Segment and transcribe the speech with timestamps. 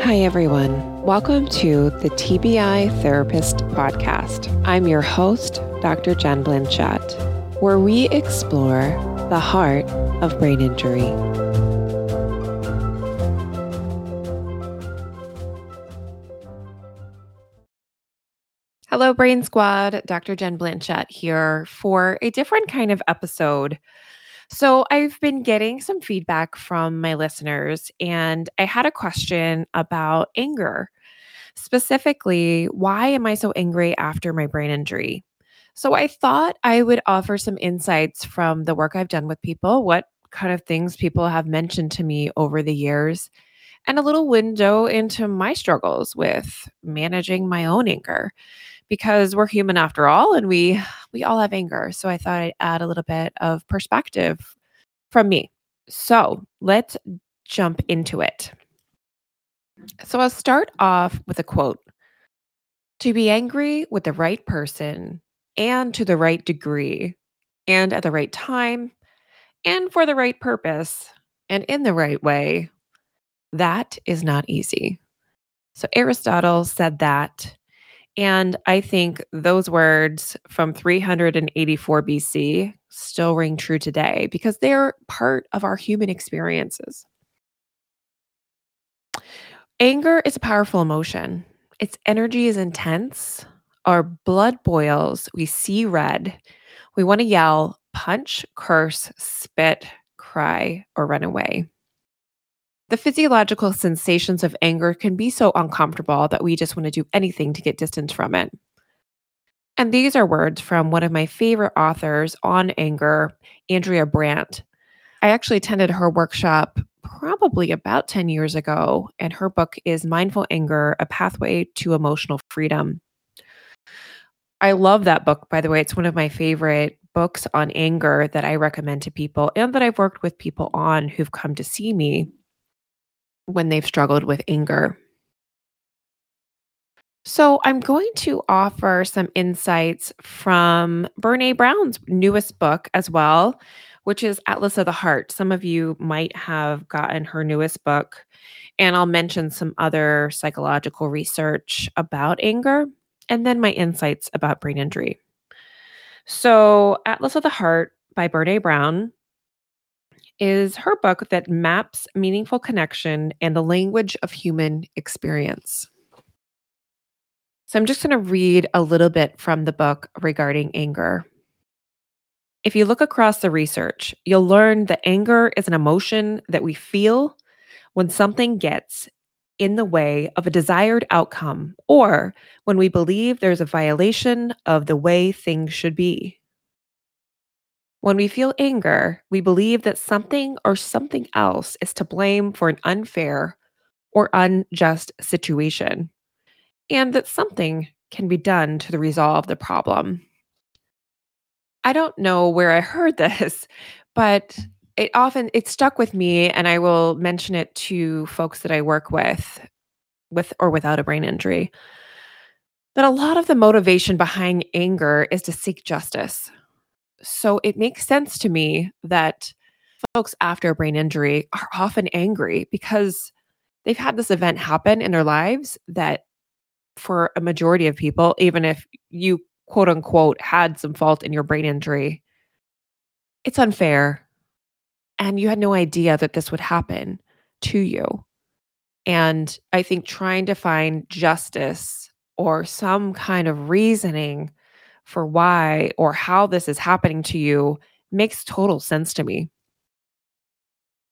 [0.00, 1.02] Hi, everyone.
[1.02, 4.50] Welcome to the TBI Therapist Podcast.
[4.66, 6.14] I'm your host, Dr.
[6.14, 7.12] Jen Blanchette,
[7.60, 8.88] where we explore
[9.28, 9.84] the heart
[10.22, 11.10] of brain injury.
[18.88, 20.02] Hello, Brain Squad.
[20.06, 20.34] Dr.
[20.34, 23.78] Jen Blanchette here for a different kind of episode.
[24.54, 30.28] So, I've been getting some feedback from my listeners, and I had a question about
[30.36, 30.90] anger.
[31.56, 35.24] Specifically, why am I so angry after my brain injury?
[35.74, 39.84] So, I thought I would offer some insights from the work I've done with people,
[39.84, 43.30] what kind of things people have mentioned to me over the years,
[43.86, 48.32] and a little window into my struggles with managing my own anger
[48.92, 50.78] because we're human after all and we
[51.14, 51.90] we all have anger.
[51.92, 54.38] So i thought i'd add a little bit of perspective
[55.10, 55.50] from me.
[55.88, 56.98] So let's
[57.46, 58.52] jump into it.
[60.04, 61.78] So i'll start off with a quote.
[63.00, 65.22] To be angry with the right person
[65.56, 67.16] and to the right degree
[67.66, 68.92] and at the right time
[69.64, 71.08] and for the right purpose
[71.48, 72.68] and in the right way
[73.54, 75.00] that is not easy.
[75.72, 77.56] So aristotle said that
[78.16, 85.46] and I think those words from 384 BC still ring true today because they're part
[85.52, 87.06] of our human experiences.
[89.80, 91.44] Anger is a powerful emotion.
[91.80, 93.44] Its energy is intense.
[93.86, 95.28] Our blood boils.
[95.34, 96.38] We see red.
[96.96, 99.86] We want to yell, punch, curse, spit,
[100.18, 101.66] cry, or run away.
[102.92, 107.06] The physiological sensations of anger can be so uncomfortable that we just want to do
[107.14, 108.52] anything to get distance from it.
[109.78, 113.32] And these are words from one of my favorite authors on anger,
[113.70, 114.62] Andrea Brandt.
[115.22, 120.46] I actually attended her workshop probably about 10 years ago, and her book is Mindful
[120.50, 123.00] Anger A Pathway to Emotional Freedom.
[124.60, 125.80] I love that book, by the way.
[125.80, 129.82] It's one of my favorite books on anger that I recommend to people and that
[129.82, 132.30] I've worked with people on who've come to see me
[133.46, 134.98] when they've struggled with anger.
[137.24, 143.60] So, I'm going to offer some insights from Brene Brown's newest book as well,
[144.02, 145.30] which is Atlas of the Heart.
[145.30, 148.26] Some of you might have gotten her newest book,
[148.76, 152.86] and I'll mention some other psychological research about anger
[153.28, 155.20] and then my insights about brain injury.
[156.26, 159.12] So, Atlas of the Heart by Brene Brown
[160.42, 165.88] is her book that maps meaningful connection and the language of human experience.
[167.66, 171.24] So I'm just going to read a little bit from the book regarding anger.
[172.64, 176.74] If you look across the research, you'll learn that anger is an emotion that we
[176.74, 177.36] feel
[177.94, 179.08] when something gets
[179.60, 184.86] in the way of a desired outcome or when we believe there's a violation of
[184.86, 186.41] the way things should be.
[188.02, 192.68] When we feel anger, we believe that something or something else is to blame for
[192.68, 193.56] an unfair
[194.10, 196.10] or unjust situation,
[196.90, 200.26] and that something can be done to resolve the problem.
[201.84, 203.68] I don't know where I heard this,
[204.16, 204.58] but
[204.96, 208.82] it often it stuck with me and I will mention it to folks that I
[208.82, 209.64] work with
[210.28, 211.70] with or without a brain injury.
[212.96, 216.50] That a lot of the motivation behind anger is to seek justice
[217.22, 219.52] so it makes sense to me that
[220.14, 223.32] folks after a brain injury are often angry because
[223.84, 226.24] they've had this event happen in their lives that
[226.96, 231.42] for a majority of people, even if you quote unquote had some fault in your
[231.42, 232.22] brain injury,
[233.44, 234.26] it's unfair.
[235.18, 237.20] And you had no idea that this would happen
[237.62, 238.24] to you.
[239.06, 244.50] And I think trying to find justice or some kind of reasoning
[245.04, 247.78] for why or how this is happening to you
[248.10, 249.50] makes total sense to me.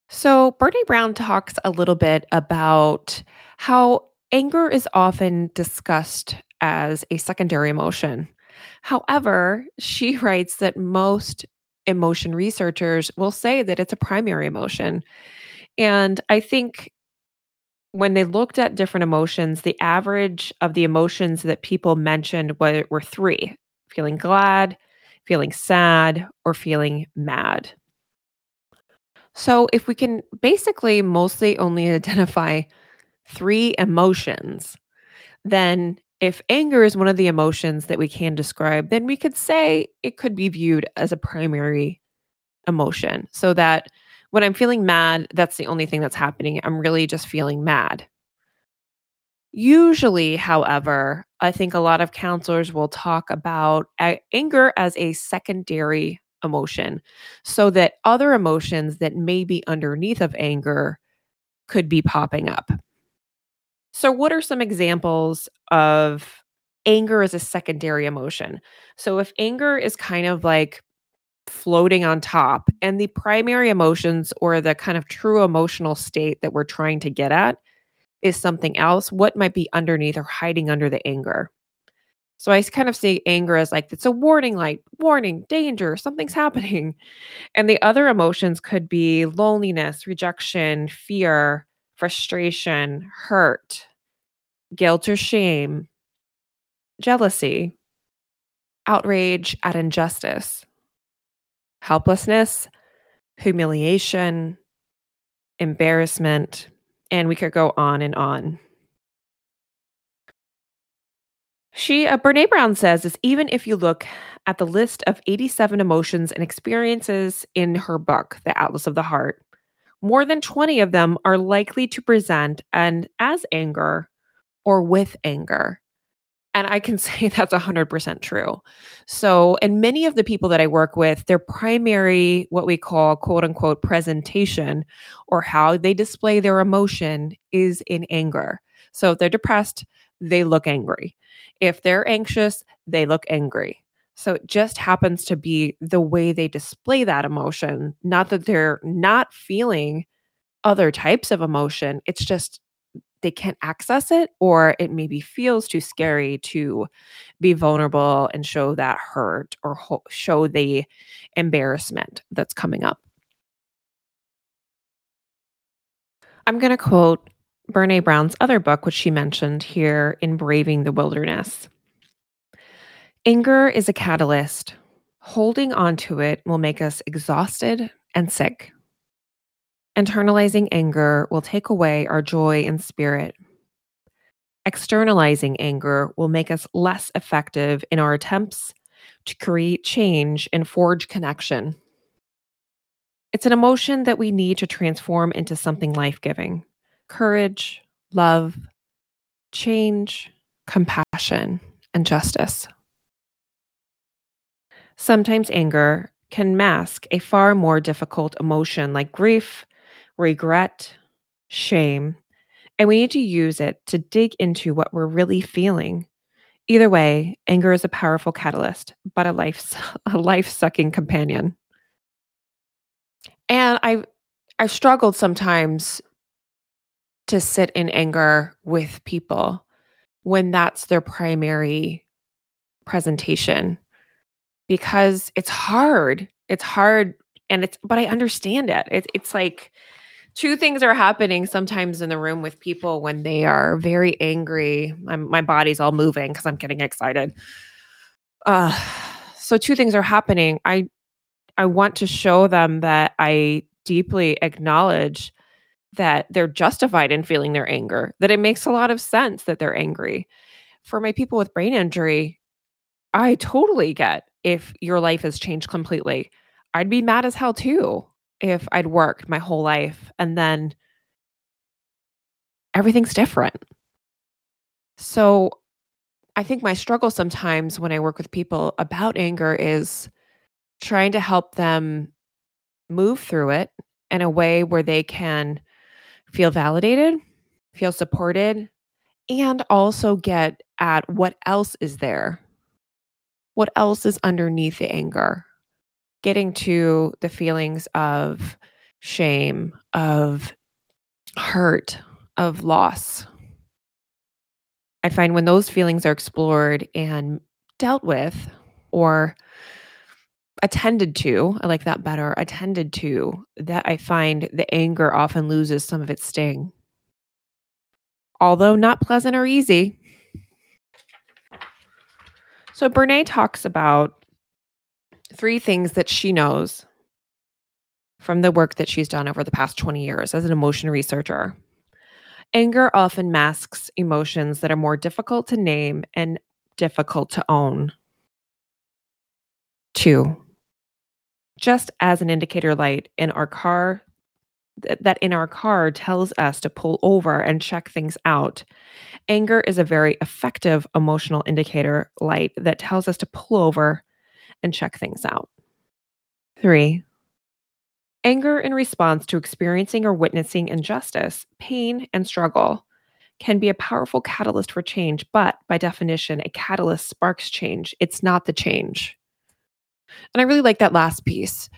[0.09, 3.23] So, Brene Brown talks a little bit about
[3.59, 8.29] how anger is often discussed as a secondary emotion.
[8.83, 11.47] However, she writes that most
[11.87, 15.03] emotion researchers will say that it's a primary emotion.
[15.79, 16.93] And I think
[17.93, 22.85] when they looked at different emotions, the average of the emotions that people mentioned were,
[22.91, 23.57] were three
[23.91, 24.77] feeling glad,
[25.27, 27.73] feeling sad, or feeling mad.
[29.35, 32.63] So, if we can basically mostly only identify
[33.29, 34.77] three emotions,
[35.45, 39.37] then if anger is one of the emotions that we can describe, then we could
[39.37, 42.01] say it could be viewed as a primary
[42.69, 43.27] emotion.
[43.33, 43.87] So that
[44.31, 46.61] when I'm feeling mad, that's the only thing that's happening.
[46.63, 48.07] I'm really just feeling mad.
[49.53, 53.89] Usually, however, I think a lot of counselors will talk about
[54.33, 57.01] anger as a secondary emotion
[57.45, 60.99] so that other emotions that may be underneath of anger
[61.69, 62.71] could be popping up.
[63.93, 66.43] So, what are some examples of
[66.87, 68.61] anger as a secondary emotion?
[68.97, 70.83] So, if anger is kind of like
[71.47, 76.53] floating on top and the primary emotions or the kind of true emotional state that
[76.53, 77.59] we're trying to get at
[78.23, 81.51] is something else, what might be underneath or hiding under the anger?
[82.39, 86.35] So, I kind of see anger as like it's a warning light, warning, danger, something's
[86.35, 86.95] happening.
[87.55, 93.87] And the other emotions could be loneliness, rejection, fear, frustration, hurt
[94.75, 95.89] guilt or shame,
[97.01, 97.77] jealousy,
[98.87, 100.65] outrage at injustice,
[101.83, 102.69] helplessness,
[103.37, 104.59] humiliation,
[105.59, 106.69] embarrassment,
[107.11, 108.59] and we could go on and on.
[111.73, 114.07] She, uh, Brene Brown says, is even if you look
[114.47, 119.03] at the list of 87 emotions and experiences in her book, The Atlas of the
[119.03, 119.43] Heart,
[120.03, 124.09] more than 20 of them are likely to present and as anger
[124.65, 125.81] or with anger.
[126.55, 128.61] And I can say that's 100% true.
[129.07, 133.17] So, and many of the people that I work with, their primary, what we call
[133.17, 134.85] quote unquote presentation
[135.29, 138.61] or how they display their emotion is in anger.
[138.93, 139.85] So, if they're depressed,
[140.21, 141.17] they look angry.
[141.61, 143.83] If they're anxious, they look angry.
[144.15, 148.81] So, it just happens to be the way they display that emotion, not that they're
[148.83, 150.05] not feeling
[150.65, 152.01] other types of emotion.
[152.07, 152.61] It's just
[153.23, 156.87] they can't access it or it maybe feels too scary to
[157.41, 160.85] be vulnerable and show that hurt or ho- show the
[161.37, 162.99] embarrassment that's coming up.
[166.47, 167.31] I'm going to quote
[167.71, 171.69] Brene Brown's other book, which she mentioned here in Braving the Wilderness.
[173.27, 174.75] Anger is a catalyst.
[175.19, 178.73] Holding on to it will make us exhausted and sick.
[179.97, 183.35] Internalizing anger will take away our joy and spirit.
[184.65, 188.73] Externalizing anger will make us less effective in our attempts
[189.25, 191.75] to create change and forge connection.
[193.33, 196.65] It's an emotion that we need to transform into something life giving
[197.09, 197.83] courage,
[198.13, 198.57] love,
[199.51, 200.31] change,
[200.67, 201.61] compassion,
[201.93, 202.69] and justice.
[204.97, 209.67] Sometimes anger can mask a far more difficult emotion like grief,
[210.21, 210.95] regret,
[211.49, 212.17] shame,
[212.79, 216.07] and we need to use it to dig into what we're really feeling.
[216.69, 219.75] Either way, anger is a powerful catalyst, but a life
[220.07, 221.57] a life-sucking companion.
[223.49, 224.05] And I
[224.59, 226.01] I struggled sometimes
[227.27, 229.65] to sit in anger with people
[230.23, 232.05] when that's their primary
[232.85, 233.79] presentation
[234.69, 236.29] because it's hard.
[236.49, 237.15] It's hard
[237.49, 238.89] and it's but I understand it.
[238.91, 239.73] It's it's like
[240.35, 244.95] two things are happening sometimes in the room with people when they are very angry.
[245.09, 247.35] I'm, my body's all moving because I'm getting excited.
[248.47, 248.79] Uh,
[249.37, 250.61] so two things are happening.
[250.65, 250.89] I
[251.59, 255.33] I want to show them that I deeply acknowledge
[255.95, 258.15] that they're justified in feeling their anger.
[258.21, 260.29] That it makes a lot of sense that they're angry.
[260.85, 262.41] For my people with brain injury,
[263.13, 266.31] I totally get if your life has changed completely.
[266.73, 268.07] I'd be mad as hell too
[268.41, 270.75] if I'd worked my whole life and then
[272.75, 273.57] everything's different.
[274.97, 275.51] So
[276.37, 280.09] I think my struggle sometimes when I work with people about anger is
[280.81, 282.13] trying to help them
[282.89, 283.71] move through it
[284.11, 285.61] in a way where they can
[286.33, 287.21] feel validated,
[287.75, 288.69] feel supported,
[289.29, 292.41] and also get at what else is there.
[293.55, 295.45] What else is underneath the anger?
[296.23, 298.59] Getting to the feelings of
[299.01, 300.53] shame, of
[301.37, 301.99] hurt,
[302.37, 303.27] of loss.
[305.03, 307.41] I find when those feelings are explored and
[307.79, 308.51] dealt with
[308.91, 309.35] or
[310.63, 315.85] attended to, I like that better, attended to, that I find the anger often loses
[315.85, 316.71] some of its sting.
[318.41, 319.99] Although not pleasant or easy.
[322.75, 324.20] So Brene talks about
[325.35, 326.87] three things that she knows
[328.21, 331.57] from the work that she's done over the past 20 years as an emotion researcher.
[332.53, 336.39] Anger often masks emotions that are more difficult to name and
[336.77, 337.93] difficult to own.
[339.95, 340.45] Two,
[341.59, 344.03] just as an indicator light in our car
[344.83, 348.65] th- that in our car tells us to pull over and check things out.
[349.29, 354.03] Anger is a very effective emotional indicator light that tells us to pull over
[354.63, 355.49] and check things out.
[356.61, 357.05] Three,
[358.25, 362.85] anger in response to experiencing or witnessing injustice, pain, and struggle
[363.39, 367.95] can be a powerful catalyst for change, but by definition, a catalyst sparks change.
[367.99, 369.17] It's not the change.
[370.35, 371.71] And I really like that last piece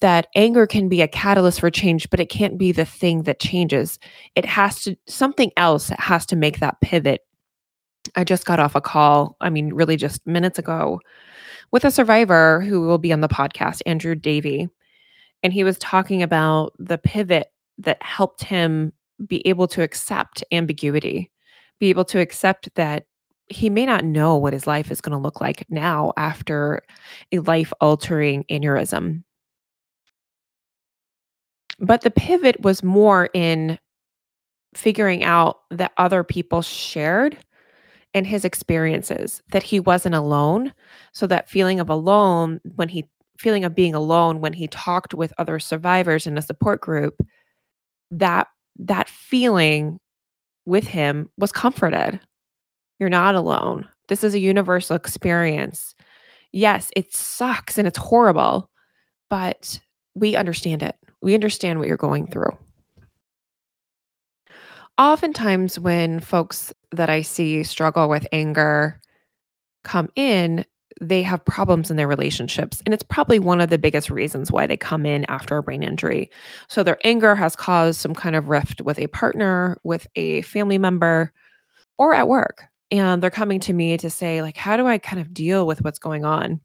[0.00, 3.40] that anger can be a catalyst for change, but it can't be the thing that
[3.40, 3.98] changes.
[4.34, 7.20] It has to, something else has to make that pivot.
[8.16, 11.00] I just got off a call, I mean, really just minutes ago,
[11.70, 14.68] with a survivor who will be on the podcast, Andrew Davey.
[15.42, 18.92] And he was talking about the pivot that helped him
[19.26, 21.30] be able to accept ambiguity,
[21.80, 23.06] be able to accept that
[23.48, 26.82] he may not know what his life is going to look like now after
[27.30, 29.22] a life altering aneurysm.
[31.78, 33.78] But the pivot was more in
[34.74, 37.36] figuring out that other people shared
[38.14, 40.72] in his experiences, that he wasn't alone.
[41.12, 43.04] So that feeling of alone when he
[43.38, 47.20] feeling of being alone when he talked with other survivors in a support group,
[48.12, 48.46] that
[48.78, 49.98] that feeling
[50.66, 52.20] with him was comforted.
[52.98, 53.88] You're not alone.
[54.08, 55.94] This is a universal experience.
[56.52, 58.70] Yes, it sucks and it's horrible,
[59.28, 59.80] but
[60.14, 60.94] we understand it.
[61.20, 62.56] We understand what you're going through.
[64.96, 69.00] Oftentimes, when folks that I see struggle with anger
[69.82, 70.64] come in,
[71.00, 72.80] they have problems in their relationships.
[72.86, 75.82] And it's probably one of the biggest reasons why they come in after a brain
[75.82, 76.30] injury.
[76.68, 80.78] So their anger has caused some kind of rift with a partner, with a family
[80.78, 81.32] member,
[81.98, 82.64] or at work.
[82.92, 85.82] And they're coming to me to say, like, how do I kind of deal with
[85.82, 86.60] what's going on?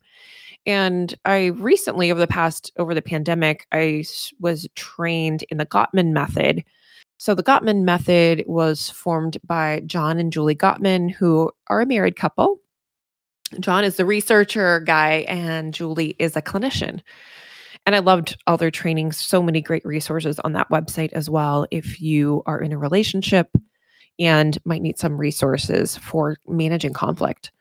[0.68, 4.04] And I recently, over the past, over the pandemic, I
[4.40, 6.64] was trained in the Gottman method.
[7.20, 12.16] So the Gottman method was formed by John and Julie Gottman, who are a married
[12.16, 12.60] couple
[13.60, 17.02] John is the researcher guy, and Julie is a clinician.
[17.86, 21.66] And I loved all their trainings, so many great resources on that website as well.
[21.72, 23.50] If you are in a relationship
[24.20, 27.52] and might need some resources for managing conflict.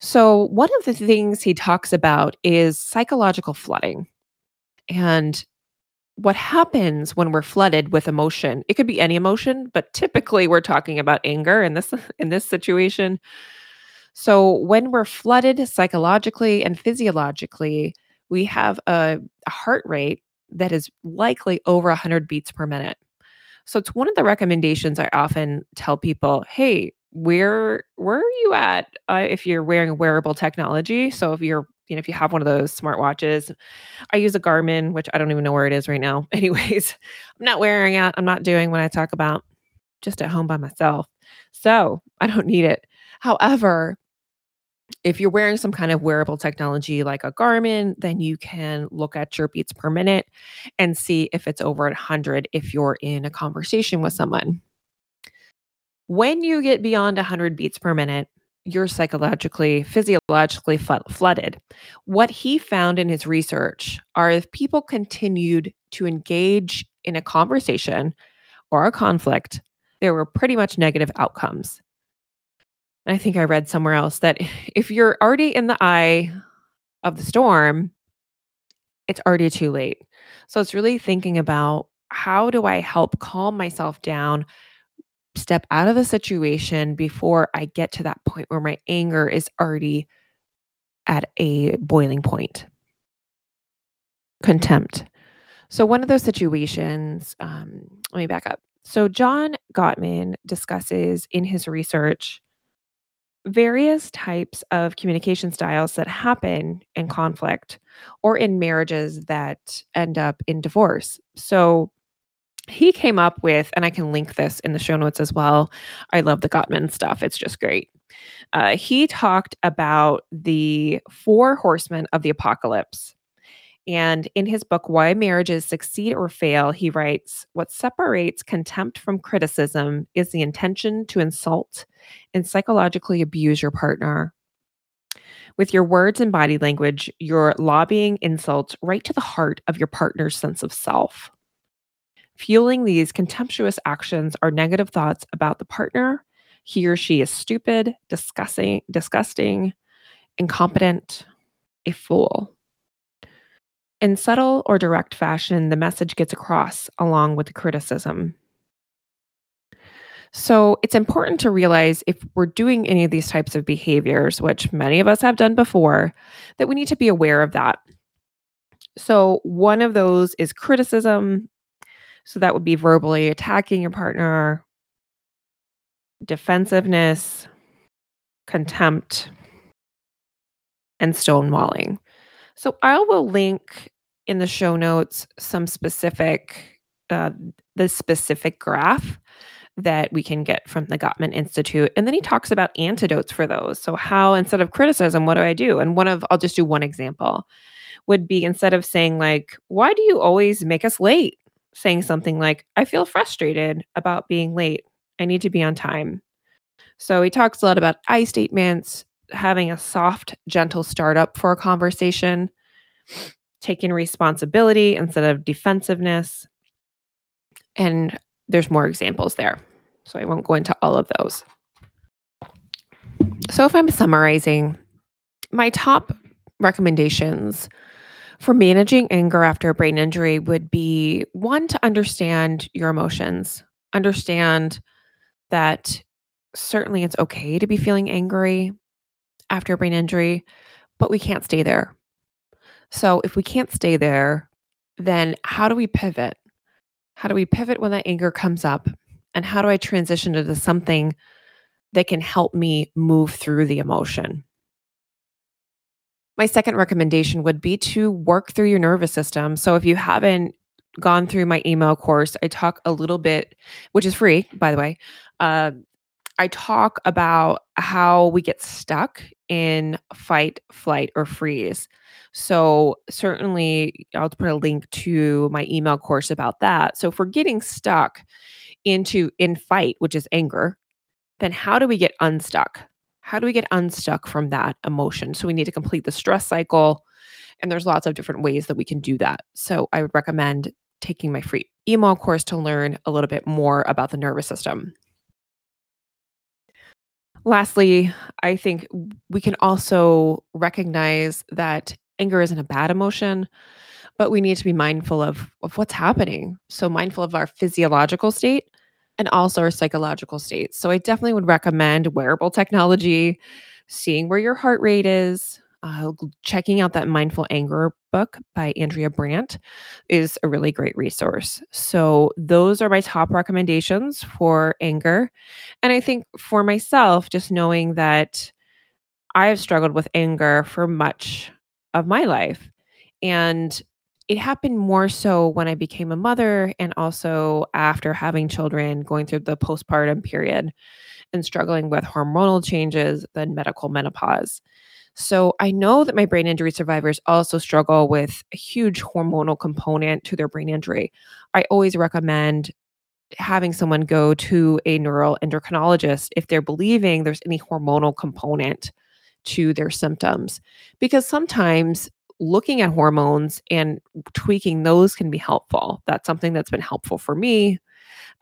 [0.00, 4.08] So, one of the things he talks about is psychological flooding.
[4.90, 5.42] And
[6.16, 8.64] what happens when we're flooded with emotion?
[8.68, 12.44] It could be any emotion but typically we're talking about anger in this in this
[12.44, 13.20] situation.
[14.14, 17.94] So, when we're flooded psychologically and physiologically,
[18.30, 22.96] we have a, heart rate that is likely over 100 beats per minute.
[23.66, 28.52] So, it's one of the recommendations I often tell people hey, where where are you
[28.54, 31.10] at uh, if you're wearing wearable technology?
[31.10, 33.54] So if you're you know if you have one of those smartwatches
[34.12, 36.26] i use a garmin which i don't even know where it is right now.
[36.32, 36.94] Anyways
[37.38, 39.44] i'm not wearing it i'm not doing what i talk about
[40.02, 41.06] just at home by myself.
[41.52, 42.86] So i don't need it.
[43.20, 43.96] However
[45.04, 49.16] if you're wearing some kind of wearable technology like a Garmin, then you can look
[49.16, 50.26] at your beats per minute
[50.78, 54.60] and see if it's over 100 if you're in a conversation with someone.
[56.08, 58.28] When you get beyond 100 beats per minute,
[58.66, 61.60] you're psychologically, physiologically flooded.
[62.04, 68.12] What he found in his research are if people continued to engage in a conversation
[68.70, 69.60] or a conflict,
[70.00, 71.80] there were pretty much negative outcomes.
[73.06, 74.38] I think I read somewhere else that
[74.74, 76.32] if you're already in the eye
[77.04, 77.92] of the storm,
[79.06, 80.02] it's already too late.
[80.48, 84.44] So it's really thinking about how do I help calm myself down,
[85.36, 89.48] step out of the situation before I get to that point where my anger is
[89.60, 90.06] already
[91.06, 92.66] at a boiling point.
[94.42, 95.04] Contempt.
[95.68, 98.60] So, one of those situations, um, let me back up.
[98.84, 102.40] So, John Gottman discusses in his research
[103.46, 107.78] various types of communication styles that happen in conflict
[108.22, 111.20] or in marriages that end up in divorce.
[111.36, 111.90] So
[112.68, 115.70] he came up with, and I can link this in the show notes as well.
[116.12, 117.90] I love the Gottman stuff, it's just great.
[118.52, 123.14] Uh, he talked about the four horsemen of the apocalypse.
[123.88, 129.18] And in his book, Why Marriages Succeed or Fail, he writes What separates contempt from
[129.18, 131.86] criticism is the intention to insult
[132.34, 134.34] and psychologically abuse your partner.
[135.56, 139.86] With your words and body language, you're lobbying insults right to the heart of your
[139.86, 141.30] partner's sense of self.
[142.36, 146.24] Fueling these contemptuous actions are negative thoughts about the partner.
[146.64, 149.72] He or she is stupid, disgusting, disgusting,
[150.38, 151.24] incompetent,
[151.86, 152.52] a fool.
[154.00, 158.34] In subtle or direct fashion, the message gets across along with the criticism.
[160.32, 164.70] So it's important to realize if we're doing any of these types of behaviors, which
[164.70, 166.12] many of us have done before,
[166.58, 167.78] that we need to be aware of that.
[168.98, 171.48] So one of those is criticism.
[172.26, 174.64] So that would be verbally attacking your partner,
[176.24, 177.46] defensiveness,
[178.48, 179.30] contempt,
[180.98, 181.98] and stonewalling.
[182.56, 183.90] So I will link
[184.26, 186.80] in the show notes some specific,
[187.10, 187.30] uh,
[187.76, 189.20] the specific graph
[189.76, 191.92] that we can get from the Gottman Institute.
[191.96, 193.80] And then he talks about antidotes for those.
[193.80, 195.78] So, how instead of criticism, what do I do?
[195.78, 197.46] And one of, I'll just do one example,
[198.08, 201.38] would be instead of saying, like, why do you always make us late?
[201.78, 204.84] Saying something like, I feel frustrated about being late.
[205.18, 206.22] I need to be on time.
[206.98, 211.56] So, he talks a lot about I statements, having a soft, gentle startup for a
[211.56, 212.50] conversation,
[213.60, 216.46] taking responsibility instead of defensiveness.
[217.76, 218.18] And
[218.48, 219.58] there's more examples there.
[220.06, 221.44] So I won't go into all of those.
[223.50, 224.78] So if I'm summarizing,
[225.50, 226.16] my top
[226.60, 227.68] recommendations
[228.40, 234.80] for managing anger after a brain injury would be one to understand your emotions, understand
[235.50, 236.02] that
[236.54, 238.72] certainly it's okay to be feeling angry
[239.50, 240.44] after a brain injury,
[240.98, 241.94] but we can't stay there.
[242.90, 244.48] So if we can't stay there,
[244.98, 246.36] then how do we pivot?
[247.14, 248.88] How do we pivot when that anger comes up?
[249.34, 251.14] And how do I transition into something
[251.92, 254.44] that can help me move through the emotion?
[256.38, 259.56] My second recommendation would be to work through your nervous system.
[259.56, 260.54] So if you haven't
[261.00, 263.54] gone through my email course, I talk a little bit,
[263.92, 264.98] which is free, by the way.
[265.40, 265.72] Uh,
[266.38, 271.88] I talk about how we get stuck in fight, flight, or freeze.
[272.32, 276.98] So, certainly, I'll put a link to my email course about that.
[276.98, 278.20] So, if we're getting stuck
[278.84, 280.76] into in fight, which is anger,
[281.40, 282.80] then how do we get unstuck?
[283.26, 285.34] How do we get unstuck from that emotion?
[285.34, 287.04] So, we need to complete the stress cycle.
[287.58, 289.40] And there's lots of different ways that we can do that.
[289.54, 293.84] So, I would recommend taking my free email course to learn a little bit more
[293.88, 294.94] about the nervous system.
[297.44, 298.86] Lastly, I think
[299.28, 303.48] we can also recognize that anger isn't a bad emotion,
[304.18, 306.58] but we need to be mindful of, of what's happening.
[306.68, 308.66] So, mindful of our physiological state
[309.18, 310.74] and also our psychological state.
[310.74, 313.40] So, I definitely would recommend wearable technology,
[313.88, 316.10] seeing where your heart rate is, uh,
[316.42, 319.58] checking out that mindful anger book by andrea brandt
[320.08, 325.30] is a really great resource so those are my top recommendations for anger
[325.82, 328.50] and i think for myself just knowing that
[329.34, 331.50] i have struggled with anger for much
[331.94, 332.68] of my life.
[333.22, 333.80] And
[334.28, 339.26] it happened more so when I became a mother and also after having children, going
[339.26, 340.72] through the postpartum period
[341.32, 344.60] and struggling with hormonal changes, then medical menopause.
[345.14, 350.24] So I know that my brain injury survivors also struggle with a huge hormonal component
[350.24, 351.12] to their brain injury.
[351.54, 352.70] I always recommend
[353.38, 358.92] having someone go to a neuroendocrinologist if they're believing there's any hormonal component
[359.44, 360.60] to their symptoms
[360.98, 364.00] because sometimes looking at hormones and
[364.34, 366.02] tweaking those can be helpful.
[366.06, 367.78] That's something that's been helpful for me,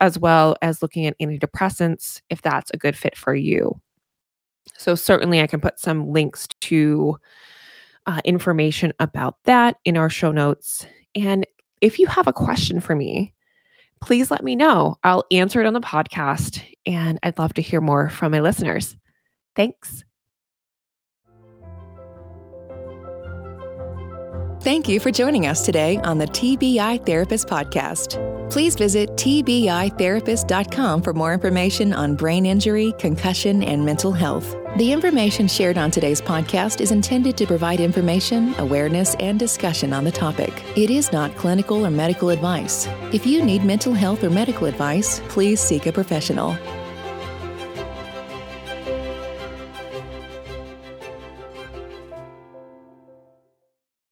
[0.01, 3.79] as well as looking at antidepressants if that's a good fit for you.
[4.77, 7.17] So, certainly, I can put some links to
[8.05, 10.85] uh, information about that in our show notes.
[11.15, 11.45] And
[11.81, 13.33] if you have a question for me,
[14.01, 14.97] please let me know.
[15.03, 18.95] I'll answer it on the podcast, and I'd love to hear more from my listeners.
[19.55, 20.03] Thanks.
[24.65, 28.19] Thank you for joining us today on the TBI Therapist Podcast.
[28.49, 34.55] Please visit TBITherapist.com for more information on brain injury, concussion, and mental health.
[34.77, 40.03] The information shared on today's podcast is intended to provide information, awareness, and discussion on
[40.03, 40.51] the topic.
[40.75, 42.87] It is not clinical or medical advice.
[43.13, 46.57] If you need mental health or medical advice, please seek a professional.